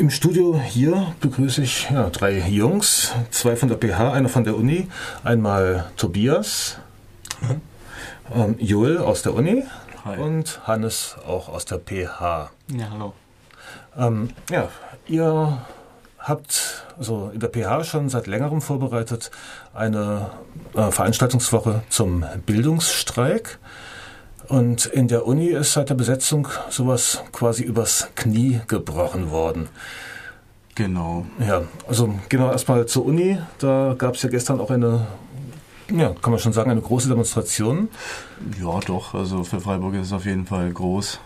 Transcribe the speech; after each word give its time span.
Im 0.00 0.08
Studio 0.08 0.58
hier 0.58 1.14
begrüße 1.20 1.60
ich 1.60 1.90
ja, 1.90 2.08
drei 2.08 2.38
Jungs, 2.38 3.12
zwei 3.30 3.54
von 3.54 3.68
der 3.68 3.76
PH, 3.76 4.14
einer 4.14 4.30
von 4.30 4.44
der 4.44 4.56
Uni, 4.56 4.88
einmal 5.24 5.90
Tobias, 5.98 6.78
ähm, 8.34 8.56
Joel 8.58 8.96
aus 8.96 9.20
der 9.20 9.34
Uni 9.34 9.62
Hi. 10.06 10.18
und 10.18 10.66
Hannes 10.66 11.16
auch 11.28 11.50
aus 11.50 11.66
der 11.66 11.80
PH. 11.80 12.50
Ja, 12.68 12.90
hallo. 12.90 13.12
Ähm, 13.94 14.30
ja, 14.48 14.70
ihr 15.06 15.58
habt 16.18 16.86
also 16.96 17.30
in 17.34 17.40
der 17.40 17.48
PH 17.48 17.84
schon 17.84 18.08
seit 18.08 18.26
längerem 18.26 18.62
vorbereitet 18.62 19.30
eine 19.74 20.30
äh, 20.74 20.90
Veranstaltungswoche 20.90 21.82
zum 21.90 22.24
Bildungsstreik. 22.46 23.58
Und 24.50 24.86
in 24.86 25.06
der 25.06 25.28
Uni 25.28 25.46
ist 25.46 25.74
seit 25.74 25.90
der 25.90 25.94
Besetzung 25.94 26.48
sowas 26.70 27.22
quasi 27.30 27.62
übers 27.62 28.08
Knie 28.16 28.60
gebrochen 28.66 29.30
worden. 29.30 29.68
Genau. 30.74 31.24
Ja, 31.38 31.62
also 31.86 32.12
gehen 32.28 32.40
wir 32.40 32.50
erstmal 32.50 32.84
zur 32.86 33.06
Uni. 33.06 33.38
Da 33.58 33.94
gab 33.96 34.16
es 34.16 34.22
ja 34.22 34.28
gestern 34.28 34.58
auch 34.58 34.72
eine, 34.72 35.06
ja, 35.88 36.12
kann 36.20 36.32
man 36.32 36.40
schon 36.40 36.52
sagen, 36.52 36.68
eine 36.68 36.80
große 36.80 37.08
Demonstration. 37.08 37.90
Ja, 38.60 38.80
doch. 38.80 39.14
Also 39.14 39.44
für 39.44 39.60
Freiburg 39.60 39.94
ist 39.94 40.08
es 40.08 40.12
auf 40.12 40.24
jeden 40.24 40.46
Fall 40.46 40.68
groß. 40.72 41.20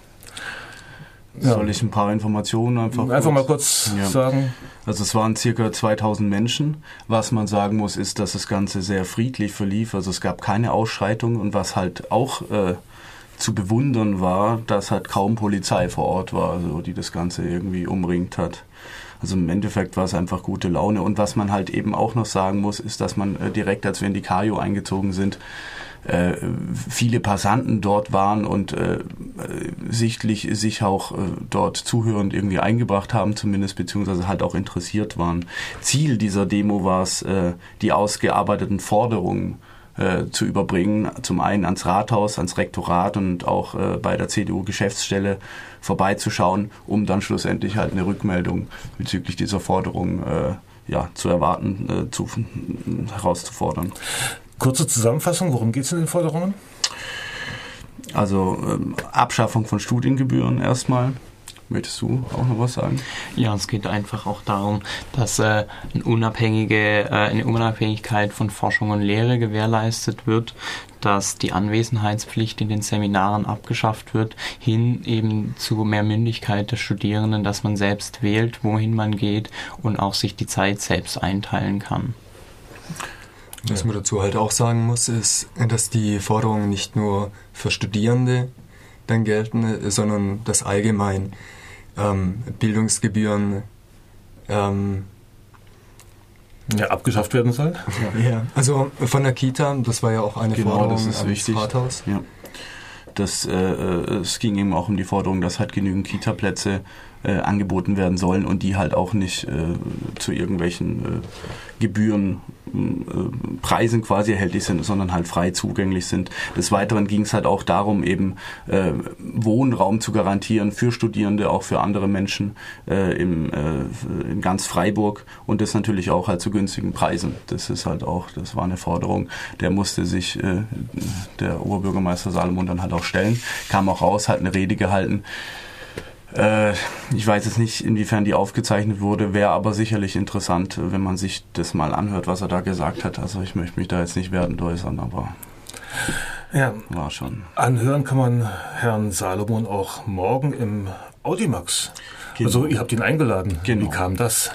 Ja. 1.40 1.54
Soll 1.54 1.70
ich 1.70 1.82
ein 1.82 1.90
paar 1.90 2.12
Informationen 2.12 2.76
einfach, 2.76 3.04
einfach 3.04 3.22
kurz, 3.22 3.34
mal 3.34 3.44
kurz 3.44 3.92
ja. 3.96 4.04
sagen? 4.04 4.52
Also 4.84 5.02
es 5.02 5.14
waren 5.14 5.34
circa 5.34 5.72
2000 5.72 6.28
Menschen. 6.28 6.84
Was 7.08 7.32
man 7.32 7.46
sagen 7.46 7.78
muss, 7.78 7.96
ist, 7.96 8.18
dass 8.18 8.32
das 8.32 8.48
Ganze 8.48 8.82
sehr 8.82 9.06
friedlich 9.06 9.52
verlief. 9.52 9.94
Also 9.94 10.10
es 10.10 10.20
gab 10.20 10.42
keine 10.42 10.72
Ausschreitung 10.72 11.36
und 11.36 11.54
was 11.54 11.74
halt 11.74 12.12
auch 12.12 12.42
äh, 12.50 12.74
zu 13.44 13.54
bewundern 13.54 14.22
war, 14.22 14.62
dass 14.66 14.90
halt 14.90 15.06
kaum 15.06 15.34
Polizei 15.34 15.90
vor 15.90 16.06
Ort 16.06 16.32
war, 16.32 16.54
also 16.54 16.80
die 16.80 16.94
das 16.94 17.12
Ganze 17.12 17.46
irgendwie 17.46 17.86
umringt 17.86 18.38
hat. 18.38 18.64
Also 19.20 19.36
im 19.36 19.50
Endeffekt 19.50 19.98
war 19.98 20.04
es 20.04 20.14
einfach 20.14 20.42
gute 20.42 20.68
Laune. 20.68 21.02
Und 21.02 21.18
was 21.18 21.36
man 21.36 21.52
halt 21.52 21.68
eben 21.68 21.94
auch 21.94 22.14
noch 22.14 22.24
sagen 22.24 22.62
muss, 22.62 22.80
ist, 22.80 23.02
dass 23.02 23.18
man 23.18 23.36
äh, 23.36 23.50
direkt, 23.50 23.84
als 23.84 24.00
wir 24.00 24.08
in 24.08 24.14
die 24.14 24.22
Kajo 24.22 24.56
eingezogen 24.56 25.12
sind, 25.12 25.38
äh, 26.04 26.36
viele 26.88 27.20
Passanten 27.20 27.82
dort 27.82 28.14
waren 28.14 28.46
und 28.46 28.72
äh, 28.72 29.00
sichtlich 29.90 30.48
sich 30.52 30.82
auch 30.82 31.12
äh, 31.12 31.32
dort 31.50 31.76
zuhörend 31.76 32.32
irgendwie 32.32 32.60
eingebracht 32.60 33.12
haben, 33.12 33.36
zumindest 33.36 33.76
beziehungsweise 33.76 34.26
halt 34.26 34.42
auch 34.42 34.54
interessiert 34.54 35.18
waren. 35.18 35.44
Ziel 35.82 36.16
dieser 36.16 36.46
Demo 36.46 36.82
war 36.82 37.02
es, 37.02 37.20
äh, 37.20 37.52
die 37.82 37.92
ausgearbeiteten 37.92 38.80
Forderungen 38.80 39.58
äh, 39.96 40.26
zu 40.30 40.44
überbringen, 40.44 41.10
zum 41.22 41.40
einen 41.40 41.64
ans 41.64 41.86
Rathaus, 41.86 42.38
ans 42.38 42.58
Rektorat 42.58 43.16
und 43.16 43.46
auch 43.46 43.74
äh, 43.74 43.96
bei 43.96 44.16
der 44.16 44.28
CDU-Geschäftsstelle 44.28 45.38
vorbeizuschauen, 45.80 46.70
um 46.86 47.06
dann 47.06 47.20
schlussendlich 47.20 47.76
halt 47.76 47.92
eine 47.92 48.06
Rückmeldung 48.06 48.68
bezüglich 48.98 49.36
dieser 49.36 49.60
Forderung 49.60 50.22
äh, 50.22 50.54
ja, 50.86 51.08
zu 51.14 51.28
erwarten, 51.28 51.88
äh, 51.88 52.10
zu, 52.10 52.28
herauszufordern. 53.14 53.92
Kurze 54.58 54.86
Zusammenfassung, 54.86 55.52
worum 55.52 55.72
geht 55.72 55.84
es 55.84 55.92
in 55.92 55.98
den 55.98 56.06
Forderungen? 56.06 56.54
Also 58.12 58.58
ähm, 58.62 58.94
Abschaffung 59.12 59.66
von 59.66 59.80
Studiengebühren 59.80 60.60
erstmal. 60.60 61.12
Möchtest 61.68 62.02
du 62.02 62.24
auch 62.32 62.46
noch 62.46 62.58
was 62.58 62.74
sagen? 62.74 63.00
Ja, 63.36 63.54
es 63.54 63.68
geht 63.68 63.86
einfach 63.86 64.26
auch 64.26 64.42
darum, 64.42 64.80
dass 65.12 65.38
äh, 65.38 65.64
eine, 65.94 66.04
unabhängige, 66.04 67.04
äh, 67.04 67.08
eine 67.08 67.46
Unabhängigkeit 67.46 68.32
von 68.32 68.50
Forschung 68.50 68.90
und 68.90 69.00
Lehre 69.00 69.38
gewährleistet 69.38 70.26
wird, 70.26 70.54
dass 71.00 71.36
die 71.36 71.52
Anwesenheitspflicht 71.52 72.60
in 72.60 72.68
den 72.68 72.82
Seminaren 72.82 73.46
abgeschafft 73.46 74.14
wird, 74.14 74.36
hin 74.58 75.02
eben 75.04 75.54
zu 75.58 75.76
mehr 75.84 76.02
Mündigkeit 76.02 76.70
der 76.70 76.76
Studierenden, 76.76 77.44
dass 77.44 77.62
man 77.62 77.76
selbst 77.76 78.22
wählt, 78.22 78.62
wohin 78.62 78.94
man 78.94 79.16
geht 79.16 79.50
und 79.82 79.98
auch 79.98 80.14
sich 80.14 80.36
die 80.36 80.46
Zeit 80.46 80.80
selbst 80.80 81.22
einteilen 81.22 81.78
kann. 81.78 82.14
Was 83.68 83.84
man 83.84 83.94
dazu 83.94 84.20
halt 84.20 84.36
auch 84.36 84.50
sagen 84.50 84.86
muss, 84.86 85.08
ist, 85.08 85.48
dass 85.56 85.88
die 85.88 86.18
Forderungen 86.18 86.68
nicht 86.68 86.96
nur 86.96 87.30
für 87.54 87.70
Studierende 87.70 88.48
dann 89.06 89.24
gelten, 89.24 89.90
sondern 89.90 90.42
dass 90.44 90.62
allgemein 90.62 91.32
ähm, 91.96 92.42
Bildungsgebühren 92.58 93.62
ähm, 94.48 95.04
ja, 96.76 96.86
abgeschafft 96.86 97.34
werden 97.34 97.52
soll. 97.52 97.74
Ja. 98.14 98.30
ja. 98.30 98.46
also 98.54 98.90
von 98.98 99.22
der 99.22 99.32
Kita, 99.32 99.74
das 99.76 100.02
war 100.02 100.12
ja 100.12 100.20
auch 100.20 100.36
eine 100.36 100.54
genau, 100.54 100.70
Forderung 100.70 101.06
das 101.06 101.06
ist 101.06 101.28
wichtig. 101.28 101.56
Rathaus. 101.56 102.02
Ja. 102.06 102.20
Das, 103.14 103.46
äh, 103.46 103.52
äh, 103.52 104.16
es 104.20 104.38
ging 104.38 104.56
eben 104.56 104.72
auch 104.72 104.88
um 104.88 104.96
die 104.96 105.04
Forderung, 105.04 105.40
dass 105.40 105.60
halt 105.60 105.72
genügend 105.72 106.06
Kita-Plätze 106.06 106.80
äh, 107.24 107.38
angeboten 107.38 107.96
werden 107.96 108.16
sollen 108.16 108.44
und 108.44 108.62
die 108.62 108.76
halt 108.76 108.94
auch 108.94 109.12
nicht 109.12 109.44
äh, 109.44 109.74
zu 110.18 110.32
irgendwelchen 110.32 111.04
äh, 111.04 111.20
Gebühren, 111.80 112.40
äh, 112.66 113.58
Preisen 113.62 114.02
quasi 114.02 114.32
erhältlich 114.32 114.64
sind, 114.64 114.84
sondern 114.84 115.12
halt 115.12 115.26
frei 115.26 115.50
zugänglich 115.50 116.06
sind. 116.06 116.30
Des 116.56 116.70
Weiteren 116.70 117.06
ging 117.06 117.22
es 117.22 117.32
halt 117.32 117.46
auch 117.46 117.62
darum, 117.62 118.04
eben 118.04 118.36
äh, 118.66 118.92
Wohnraum 119.18 120.00
zu 120.00 120.12
garantieren 120.12 120.72
für 120.72 120.92
Studierende, 120.92 121.50
auch 121.50 121.62
für 121.62 121.80
andere 121.80 122.08
Menschen 122.08 122.56
äh, 122.88 123.16
im, 123.16 123.52
äh, 123.52 124.30
in 124.30 124.40
ganz 124.40 124.66
Freiburg 124.66 125.24
und 125.46 125.60
das 125.60 125.74
natürlich 125.74 126.10
auch 126.10 126.28
halt 126.28 126.40
zu 126.40 126.50
günstigen 126.50 126.92
Preisen. 126.92 127.34
Das 127.46 127.70
ist 127.70 127.86
halt 127.86 128.02
auch, 128.02 128.30
das 128.30 128.54
war 128.56 128.64
eine 128.64 128.76
Forderung, 128.76 129.28
der 129.60 129.70
musste 129.70 130.04
sich 130.04 130.42
äh, 130.42 130.62
der 131.40 131.64
Oberbürgermeister 131.64 132.30
Salomon 132.30 132.66
dann 132.66 132.82
halt 132.82 132.92
auch 132.92 133.04
stellen, 133.04 133.40
kam 133.68 133.88
auch 133.88 134.02
raus, 134.02 134.28
hat 134.28 134.40
eine 134.40 134.54
Rede 134.54 134.76
gehalten, 134.76 135.24
ich 136.36 137.26
weiß 137.26 137.44
jetzt 137.44 137.58
nicht, 137.58 137.84
inwiefern 137.84 138.24
die 138.24 138.34
aufgezeichnet 138.34 139.00
wurde, 139.00 139.34
wäre 139.34 139.50
aber 139.50 139.72
sicherlich 139.72 140.16
interessant, 140.16 140.80
wenn 140.82 141.00
man 141.00 141.16
sich 141.16 141.44
das 141.52 141.74
mal 141.74 141.94
anhört, 141.94 142.26
was 142.26 142.40
er 142.40 142.48
da 142.48 142.60
gesagt 142.60 143.04
hat. 143.04 143.18
Also 143.18 143.40
ich 143.40 143.54
möchte 143.54 143.78
mich 143.78 143.88
da 143.88 144.00
jetzt 144.00 144.16
nicht 144.16 144.32
wertend 144.32 144.60
äußern, 144.60 144.98
aber 144.98 145.34
ja, 146.52 146.72
war 146.88 147.10
schon. 147.10 147.42
Anhören 147.56 148.04
kann 148.04 148.18
man 148.18 148.48
Herrn 148.76 149.10
Salomon 149.10 149.66
auch 149.66 150.06
morgen 150.06 150.52
im 150.52 150.88
Audimax. 151.22 151.92
Genau. 152.36 152.48
Also 152.48 152.66
ihr 152.66 152.78
habt 152.78 152.92
ihn 152.92 153.02
eingeladen. 153.02 153.58
Genau. 153.64 153.86
Wie 153.86 153.90
kam 153.90 154.16
das? 154.16 154.50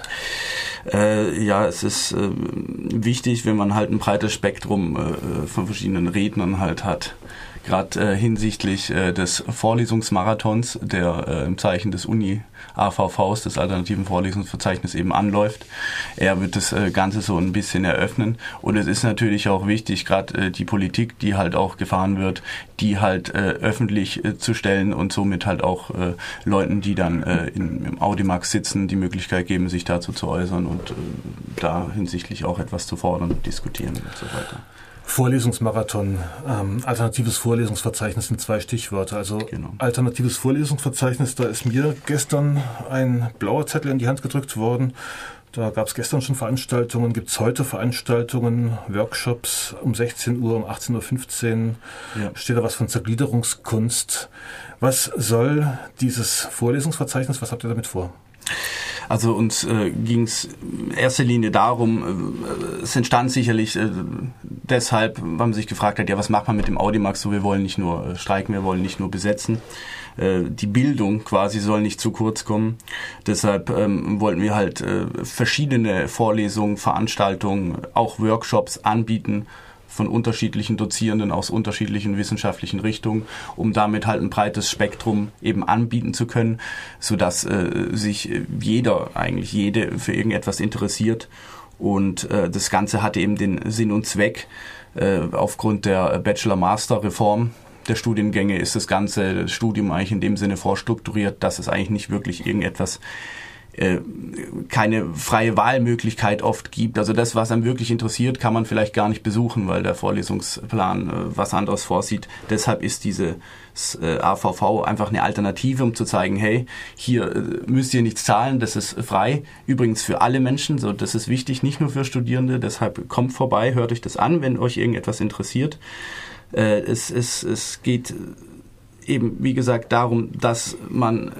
Äh, 0.94 1.44
ja, 1.44 1.66
es 1.66 1.84
ist 1.84 2.13
äh, 2.13 2.29
wichtig, 2.31 3.46
wenn 3.46 3.57
man 3.57 3.75
halt 3.75 3.91
ein 3.91 4.00
breites 4.00 4.31
Spektrum 4.34 4.96
äh, 4.96 5.47
von 5.47 5.66
verschiedenen 5.66 6.07
Rednern 6.07 6.59
halt 6.59 6.85
hat 6.85 7.16
gerade 7.69 8.13
äh, 8.13 8.16
hinsichtlich 8.16 8.90
äh, 8.90 9.13
des 9.13 9.44
Vorlesungsmarathons, 9.47 10.80
der 10.81 11.25
äh, 11.28 11.46
im 11.46 11.59
Zeichen 11.59 11.91
des 11.91 12.06
Uni 12.07 12.41
AVVs, 12.75 13.44
des 13.44 13.57
alternativen 13.59 14.06
Vorlesungsverzeichnisses 14.06 15.00
eben 15.00 15.13
anläuft. 15.13 15.68
Er 16.18 16.41
wird 16.41 16.56
das 16.56 16.74
äh, 16.74 16.90
Ganze 16.90 17.22
so 17.22 17.38
ein 17.38 17.52
bisschen 17.53 17.85
eröffnen 17.85 18.40
und 18.62 18.75
es 18.75 18.88
ist 18.88 19.03
natürlich 19.03 19.50
auch 19.50 19.68
wichtig, 19.68 20.06
gerade 20.06 20.47
äh, 20.47 20.52
die 20.52 20.66
Politik, 20.66 21.19
die 21.19 21.35
halt 21.35 21.56
auch 21.56 21.78
gefahren 21.78 22.18
wird, 22.18 22.41
die 22.79 22.97
halt 22.97 23.35
äh, 23.35 23.38
öffentlich 23.62 24.24
zu 24.40 24.56
stellen 24.56 24.91
und 24.91 25.13
somit 25.13 25.46
halt 25.46 25.63
auch 25.63 25.91
Leuten, 26.46 26.81
die 26.81 26.96
dann 26.96 27.24
im 27.24 28.02
Audimax 28.02 28.52
sitzen, 28.52 28.88
die 28.88 28.96
Möglichkeit 28.96 29.47
geben, 29.47 29.69
sich 29.69 29.84
dazu 29.84 30.12
zu 30.13 30.28
äußern 30.28 30.66
und 30.66 30.94
da 31.58 31.91
hinsichtlich 31.94 32.46
auch 32.46 32.59
etwas 32.59 32.88
zu 32.88 32.96
fordern, 32.96 33.38
diskutieren 33.46 33.96
und 33.96 34.16
so 34.16 34.25
weiter. 34.28 34.62
Vorlesungsmarathon, 35.09 36.20
ähm, 36.47 36.81
alternatives 36.86 37.38
Vorlesungsverzeichnis 37.38 38.28
sind 38.28 38.40
zwei 38.40 38.59
Stichworte. 38.59 39.18
Also 39.18 39.40
genau. 39.40 39.74
alternatives 39.80 40.38
Vorlesungsverzeichnis, 40.38 41.34
da 41.34 41.46
ist 41.46 41.66
mir 41.66 41.96
gestern 42.06 42.62
ein 42.90 43.31
blauer 43.40 43.66
Zettel 43.66 43.92
in 43.92 43.97
die 43.97 44.08
Hand 44.08 44.22
gedrückt 44.22 44.56
worden. 44.56 44.94
Da 45.52 45.72
gab 45.72 45.88
es 45.88 45.96
gestern 45.96 46.22
schon 46.22 46.36
Veranstaltungen, 46.36 47.12
gibt 47.12 47.30
es 47.30 47.40
heute 47.40 47.64
Veranstaltungen, 47.64 48.78
Workshops 48.88 49.75
um 49.81 49.96
16 49.96 50.42
Uhr, 50.42 50.56
um 50.56 50.66
18.15 50.66 51.70
Uhr. 51.70 51.76
Ja. 52.22 52.31
Steht 52.36 52.56
da 52.56 52.64
was 52.64 52.76
von 52.76 52.88
Zergliederungskunst. 52.88 54.30
Was 54.80 55.06
soll 55.06 55.80
dieses 56.02 56.41
Vorlesungsverzeichnis, 56.52 57.41
was 57.41 57.52
habt 57.52 57.64
ihr 57.64 57.70
damit 57.70 57.88
vor? 57.88 58.14
Also 59.09 59.34
uns 59.34 59.64
äh, 59.64 59.90
ging 59.90 60.23
es 60.23 60.47
in 60.61 60.91
erster 60.91 61.23
Linie 61.23 61.50
darum, 61.50 62.35
äh, 62.46 62.84
es 62.84 62.96
entstand 62.96 63.32
sicherlich 63.32 63.76
äh, 63.76 63.90
deshalb, 64.44 65.20
weil 65.20 65.28
man 65.47 65.53
sich 65.53 65.66
gefragt 65.66 65.97
hat, 65.97 66.08
ja, 66.09 66.17
was 66.17 66.29
macht 66.29 66.47
man 66.47 66.56
mit 66.56 66.67
dem 66.67 66.78
Audimax? 66.78 67.22
So, 67.22 67.32
wir 67.32 67.41
wollen 67.41 67.64
nicht 67.64 67.79
nur 67.79 68.06
äh, 68.06 68.16
streiken, 68.16 68.53
wir 68.53 68.64
wollen 68.64 68.84
nicht 68.84 69.00
nur 69.00 69.09
besetzen. 69.09 69.61
Äh, 70.16 70.44
die 70.50 70.67
Bildung 70.67 71.23
quasi 71.23 71.59
soll 71.59 71.82
nicht 71.82 72.00
zu 72.00 72.11
kurz 72.11 72.46
kommen. 72.46 72.78
Deshalb 73.26 73.72
ähm, 73.72 74.22
wollten 74.22 74.44
wir 74.44 74.53
halt 74.53 74.82
äh, 74.82 75.08
verschiedene 75.23 76.08
Vorlesungen, 76.08 76.78
Veranstaltungen, 76.78 77.79
auch 77.96 78.20
Workshops 78.20 78.78
anbieten, 78.78 79.47
von 79.90 80.08
unterschiedlichen 80.08 80.78
Dozierenden 80.78 81.32
aus 81.32 81.50
unterschiedlichen 81.50 82.18
wissenschaftlichen 82.18 82.80
Richtungen, 82.80 83.26
um 83.56 83.74
damit 83.74 84.08
halt 84.08 84.22
ein 84.22 84.30
breites 84.30 84.70
Spektrum 84.70 85.30
eben 85.41 85.68
anbieten 85.68 86.14
zu 86.14 86.28
können, 86.28 86.62
sodass 87.00 87.44
äh, 87.44 87.90
sich 87.91 88.30
jeder, 88.62 89.12
eigentlich 89.16 89.52
jede 89.52 89.97
für 90.00 90.14
irgendetwas 90.14 90.59
interessiert. 90.59 91.28
Und 91.80 92.30
äh, 92.30 92.50
das 92.50 92.70
Ganze 92.70 93.02
hatte 93.02 93.20
eben 93.20 93.36
den 93.36 93.59
Sinn 93.70 93.91
und 93.91 94.06
Zweck, 94.06 94.47
äh, 94.96 95.20
aufgrund 95.32 95.86
der 95.86 96.20
Bachelor-Master-Reform 96.20 97.52
der 97.88 97.96
Studiengänge 97.96 98.58
ist 98.58 98.76
das 98.76 98.88
ganze 98.88 99.47
Studium 99.47 99.92
eigentlich 99.92 100.12
in 100.12 100.22
dem 100.22 100.38
Sinne 100.38 100.58
vorstrukturiert, 100.58 101.44
dass 101.44 101.58
es 101.58 101.68
eigentlich 101.68 101.90
nicht 101.90 102.09
wirklich 102.12 102.46
irgendetwas 102.46 103.00
keine 104.68 105.14
freie 105.14 105.56
Wahlmöglichkeit 105.56 106.42
oft 106.42 106.72
gibt. 106.72 106.98
Also 106.98 107.14
das, 107.14 107.36
was 107.36 107.52
einem 107.52 107.64
wirklich 107.64 107.92
interessiert, 107.92 108.40
kann 108.40 108.54
man 108.54 108.66
vielleicht 108.66 108.94
gar 108.94 109.08
nicht 109.08 109.24
besuchen, 109.24 109.68
weil 109.68 109.84
der 109.84 109.96
Vorlesungsplan 109.96 111.10
äh, 111.10 111.14
was 111.38 111.54
anderes 111.54 111.84
vorsieht. 111.84 112.28
Deshalb 112.50 112.84
ist 112.84 113.04
diese 113.06 113.36
äh, 114.02 114.18
AVV 114.20 114.84
einfach 114.84 115.10
eine 115.10 115.24
Alternative, 115.24 115.84
um 115.84 115.96
zu 115.96 116.04
zeigen, 116.04 116.36
hey, 116.36 116.66
hier 116.96 117.36
äh, 117.36 117.42
müsst 117.68 117.94
ihr 117.94 118.02
nichts 118.02 118.26
zahlen, 118.26 118.60
das 118.60 118.76
ist 118.76 119.00
frei. 119.02 119.44
Übrigens 119.66 120.04
für 120.04 120.22
alle 120.22 120.40
Menschen, 120.40 120.78
so 120.78 120.92
das 120.92 121.16
ist 121.16 121.30
wichtig, 121.30 121.64
nicht 121.64 121.80
nur 121.80 121.90
für 121.90 122.04
Studierende. 122.04 122.60
Deshalb 122.60 123.08
kommt 123.08 123.32
vorbei, 123.32 123.76
hört 123.76 123.92
euch 123.92 124.02
das 124.02 124.18
an, 124.18 124.42
wenn 124.42 124.58
euch 124.58 124.78
irgendetwas 124.78 125.22
interessiert. 125.22 125.80
Äh, 126.52 126.80
es, 126.82 127.12
es, 127.12 127.44
es 127.44 127.82
geht 127.82 128.14
eben, 129.06 129.38
wie 129.40 129.54
gesagt, 129.54 129.92
darum, 129.92 130.38
dass 130.38 130.76
man 130.90 131.32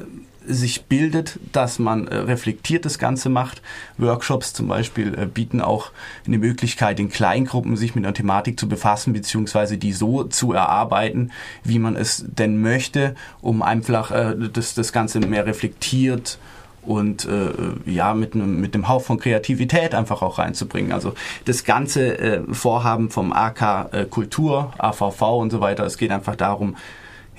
sich 0.46 0.86
bildet, 0.86 1.40
dass 1.52 1.80
man 1.80 2.08
äh, 2.08 2.16
reflektiert 2.16 2.86
das 2.86 3.00
Ganze 3.00 3.30
macht. 3.30 3.62
Workshops 3.98 4.54
zum 4.54 4.68
Beispiel 4.68 5.18
äh, 5.18 5.26
bieten 5.26 5.62
auch 5.62 5.92
eine 6.26 6.38
Möglichkeit, 6.38 7.00
in 7.00 7.10
Kleingruppen 7.10 7.78
sich 7.78 7.96
mit 7.96 8.06
einer 8.06 8.14
Thematik 8.14 8.60
zu 8.60 8.68
befassen, 8.68 9.14
beziehungsweise 9.14 9.78
die 9.78 9.94
so 9.94 10.24
zu 10.24 10.54
erarbeiten, 10.54 11.32
wie 11.64 11.80
man 11.80 11.96
es 11.96 12.26
denn 12.28 12.62
möchte, 12.62 13.16
um 13.42 13.62
einfach 13.62 14.12
äh, 14.12 14.36
das, 14.52 14.74
das 14.74 14.94
Ganze 14.94 15.20
mehr 15.20 15.46
reflektiert 15.46 16.40
und 16.82 17.26
äh, 17.26 17.52
ja 17.86 18.14
mit 18.14 18.34
einem 18.34 18.60
mit 18.62 18.74
dem 18.74 18.88
Hauch 18.88 19.02
von 19.02 19.20
Kreativität 19.20 19.94
einfach 19.94 20.22
auch 20.22 20.40
reinzubringen. 20.40 20.92
Also 20.92 21.14
das 21.46 21.64
ganze 21.64 22.18
äh, 22.18 22.42
Vorhaben 22.52 23.10
vom 23.10 23.34
AK 23.34 23.94
äh, 23.94 24.06
Kultur, 24.06 24.74
AVV 24.78 25.22
und 25.22 25.52
so 25.52 25.62
weiter, 25.62 25.86
es 25.86 25.98
geht 25.98 26.12
einfach 26.12 26.36
darum, 26.36 26.76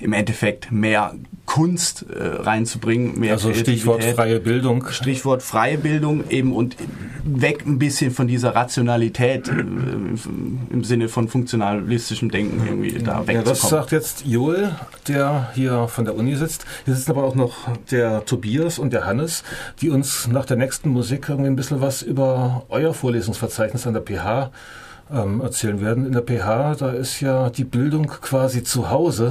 im 0.01 0.13
Endeffekt 0.13 0.71
mehr 0.71 1.13
Kunst 1.45 2.05
äh, 2.09 2.23
reinzubringen, 2.23 3.19
mehr 3.19 3.33
Also 3.33 3.53
Stichwort 3.53 4.03
freie 4.03 4.39
Bildung. 4.39 4.85
Stichwort 4.89 5.43
freie 5.43 5.77
Bildung 5.77 6.29
eben 6.29 6.53
und 6.53 6.77
weg 7.25 7.65
ein 7.65 7.77
bisschen 7.77 8.11
von 8.11 8.27
dieser 8.27 8.55
Rationalität 8.55 9.49
äh, 9.49 9.51
im 9.51 10.83
Sinne 10.83 11.09
von 11.09 11.27
funktionalistischem 11.27 12.31
Denken 12.31 12.65
irgendwie 12.65 12.91
da 12.93 13.27
wegzukommen. 13.27 13.35
Ja, 13.35 13.43
das 13.43 13.61
sagt 13.61 13.91
jetzt 13.91 14.25
Joel, 14.25 14.75
der 15.07 15.49
hier 15.53 15.87
von 15.89 16.05
der 16.05 16.15
Uni 16.15 16.35
sitzt. 16.35 16.65
Hier 16.85 16.95
sitzen 16.95 17.11
aber 17.11 17.25
auch 17.25 17.35
noch 17.35 17.67
der 17.91 18.23
Tobias 18.25 18.79
und 18.79 18.93
der 18.93 19.05
Hannes, 19.05 19.43
die 19.81 19.89
uns 19.89 20.27
nach 20.27 20.45
der 20.45 20.57
nächsten 20.57 20.89
Musik 20.89 21.27
irgendwie 21.27 21.49
ein 21.49 21.55
bisschen 21.55 21.81
was 21.81 22.01
über 22.01 22.65
euer 22.69 22.93
Vorlesungsverzeichnis 22.93 23.85
an 23.87 23.93
der 23.93 24.03
PH 24.03 24.51
ähm, 25.13 25.41
erzählen 25.41 25.81
werden. 25.81 26.05
In 26.05 26.13
der 26.13 26.21
PH, 26.21 26.75
da 26.75 26.91
ist 26.91 27.19
ja 27.19 27.49
die 27.49 27.63
Bildung 27.63 28.07
quasi 28.07 28.63
zu 28.63 28.89
Hause. 28.89 29.29